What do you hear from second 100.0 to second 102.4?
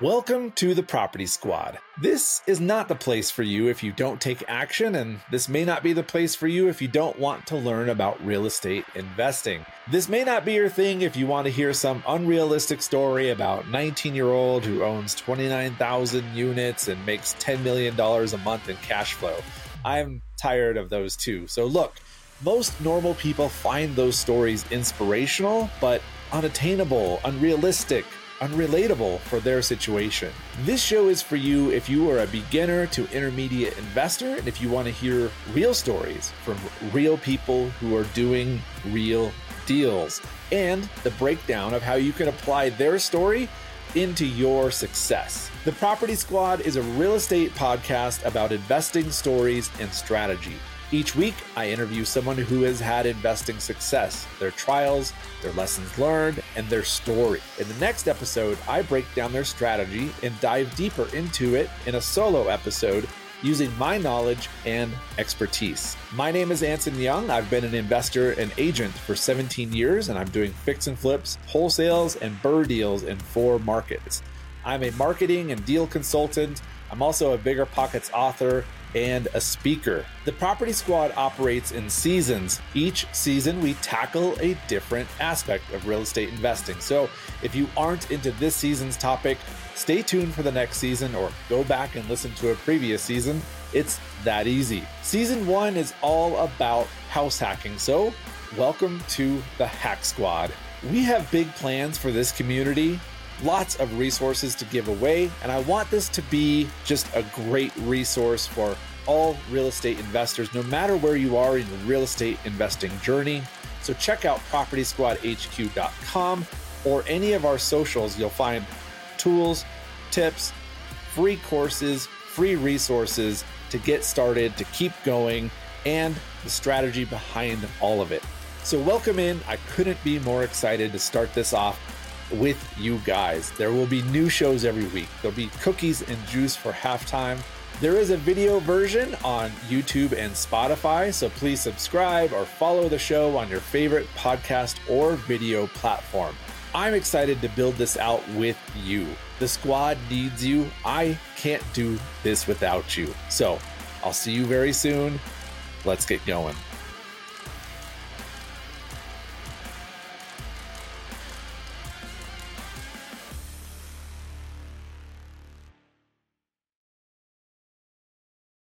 Squad. We have big plans for this